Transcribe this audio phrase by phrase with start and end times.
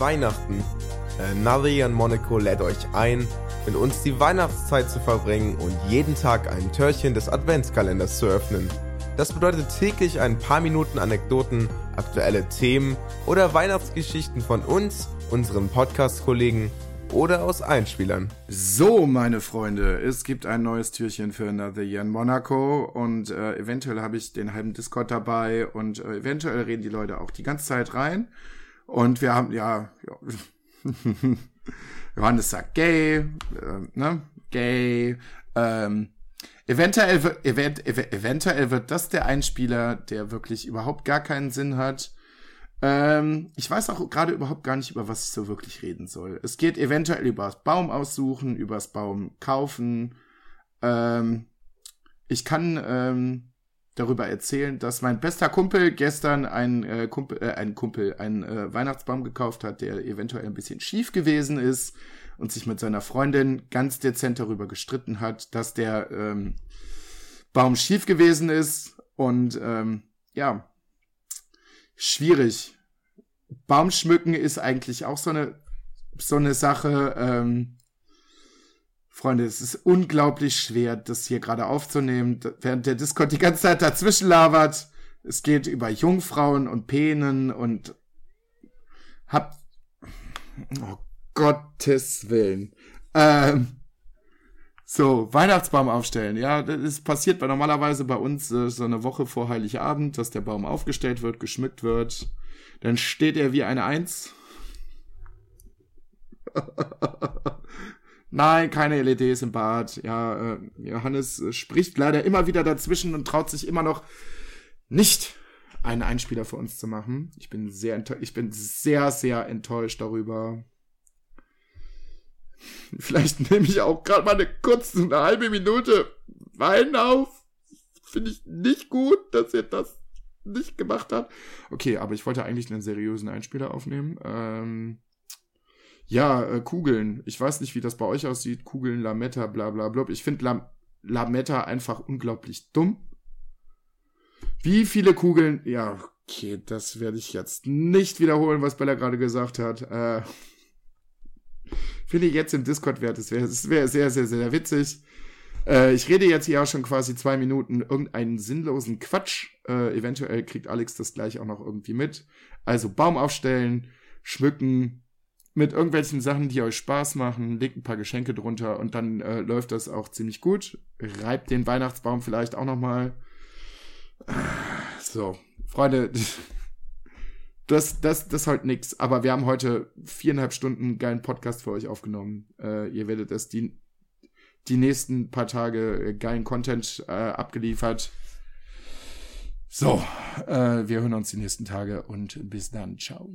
[0.00, 0.64] Weihnachten.
[1.18, 3.28] Äh, und Monaco lädt euch ein,
[3.66, 8.68] mit uns die Weihnachtszeit zu verbringen und jeden Tag ein Türchen des Adventskalenders zu öffnen.
[9.16, 16.70] Das bedeutet täglich ein paar Minuten Anekdoten, aktuelle Themen oder Weihnachtsgeschichten von uns, unseren Podcast-Kollegen
[17.12, 18.28] oder aus Einspielern.
[18.48, 23.56] So, meine Freunde, es gibt ein neues Türchen für Another Year in Monaco und äh,
[23.58, 27.42] eventuell habe ich den halben Discord dabei und äh, eventuell reden die Leute auch die
[27.42, 28.28] ganze Zeit rein.
[28.90, 30.16] Und wir haben, ja, ja
[32.16, 33.24] Johannes sagt gay, äh,
[33.94, 35.16] ne, gay,
[35.54, 36.10] ähm,
[36.66, 42.12] eventuell, wird, event, eventuell wird das der Einspieler, der wirklich überhaupt gar keinen Sinn hat
[42.82, 46.40] ähm, ich weiß auch gerade überhaupt gar nicht, über was ich so wirklich reden soll.
[46.42, 50.14] Es geht eventuell über das Baum aussuchen, über das Baum kaufen.
[50.80, 51.46] Ähm,
[52.28, 53.49] ich kann ähm,
[53.94, 58.72] darüber erzählen, dass mein bester Kumpel gestern ein äh, Kumpel, äh, ein Kumpel, einen äh,
[58.72, 61.94] Weihnachtsbaum gekauft hat, der eventuell ein bisschen schief gewesen ist
[62.38, 66.54] und sich mit seiner Freundin ganz dezent darüber gestritten hat, dass der ähm,
[67.52, 70.70] Baum schief gewesen ist und ähm, ja,
[71.96, 72.74] schwierig.
[73.66, 75.58] Baumschmücken ist eigentlich auch so eine,
[76.16, 77.14] so eine Sache.
[77.18, 77.76] Ähm,
[79.20, 83.82] Freunde, es ist unglaublich schwer, das hier gerade aufzunehmen, während der Discord die ganze Zeit
[83.82, 84.88] dazwischen labert.
[85.22, 87.94] Es geht über Jungfrauen und Penen und
[89.26, 89.58] habt.
[90.80, 90.96] Oh
[91.34, 92.74] Gottes Willen.
[93.12, 93.82] Ähm,
[94.86, 96.38] so, Weihnachtsbaum aufstellen.
[96.38, 100.40] Ja, das passiert weil normalerweise bei uns äh, so eine Woche vor Heiligabend, dass der
[100.40, 102.30] Baum aufgestellt wird, geschmückt wird.
[102.80, 104.32] Dann steht er wie eine Eins.
[108.30, 110.02] Nein, keine LEDs im Bad.
[110.04, 114.04] Ja, äh, Johannes äh, spricht leider immer wieder dazwischen und traut sich immer noch
[114.88, 115.34] nicht
[115.82, 117.32] einen Einspieler für uns zu machen.
[117.38, 120.62] Ich bin sehr, ich bin sehr, sehr enttäuscht darüber.
[122.98, 126.10] Vielleicht nehme ich auch gerade mal eine kurze, eine halbe Minute
[126.54, 127.28] Wein auf.
[128.04, 129.98] Finde ich nicht gut, dass ihr das
[130.44, 131.32] nicht gemacht habt.
[131.70, 134.18] Okay, aber ich wollte eigentlich einen seriösen Einspieler aufnehmen.
[134.24, 134.98] Ähm,
[136.10, 137.22] ja, äh, Kugeln.
[137.24, 138.64] Ich weiß nicht, wie das bei euch aussieht.
[138.64, 140.04] Kugeln, Lametta, bla bla bla.
[140.08, 140.62] Ich finde Lam
[141.02, 142.98] Lametta einfach unglaublich dumm.
[144.62, 145.62] Wie viele Kugeln?
[145.64, 145.98] Ja,
[146.28, 149.82] okay, das werde ich jetzt nicht wiederholen, was Bella gerade gesagt hat.
[149.82, 150.22] Äh,
[152.06, 153.16] finde ich jetzt im Discord wert.
[153.16, 155.02] Das wäre wär sehr, sehr, sehr witzig.
[155.64, 159.46] Äh, ich rede jetzt hier auch schon quasi zwei Minuten irgendeinen sinnlosen Quatsch.
[159.68, 162.26] Äh, eventuell kriegt Alex das gleich auch noch irgendwie mit.
[162.64, 163.86] Also Baum aufstellen,
[164.24, 165.04] schmücken,
[165.60, 169.40] mit irgendwelchen Sachen, die euch Spaß machen, legt ein paar Geschenke drunter und dann äh,
[169.40, 170.78] läuft das auch ziemlich gut.
[170.98, 173.12] Reibt den Weihnachtsbaum vielleicht auch nochmal.
[175.02, 176.10] So, Freunde,
[177.66, 178.98] das, das, das ist halt nix.
[178.98, 182.48] Aber wir haben heute viereinhalb Stunden geilen Podcast für euch aufgenommen.
[182.58, 183.78] Äh, ihr werdet es die,
[184.68, 188.10] die nächsten paar Tage äh, geilen Content äh, abgeliefert.
[189.68, 190.02] So,
[190.46, 192.98] äh, wir hören uns die nächsten Tage und bis dann.
[192.98, 193.28] Ciao.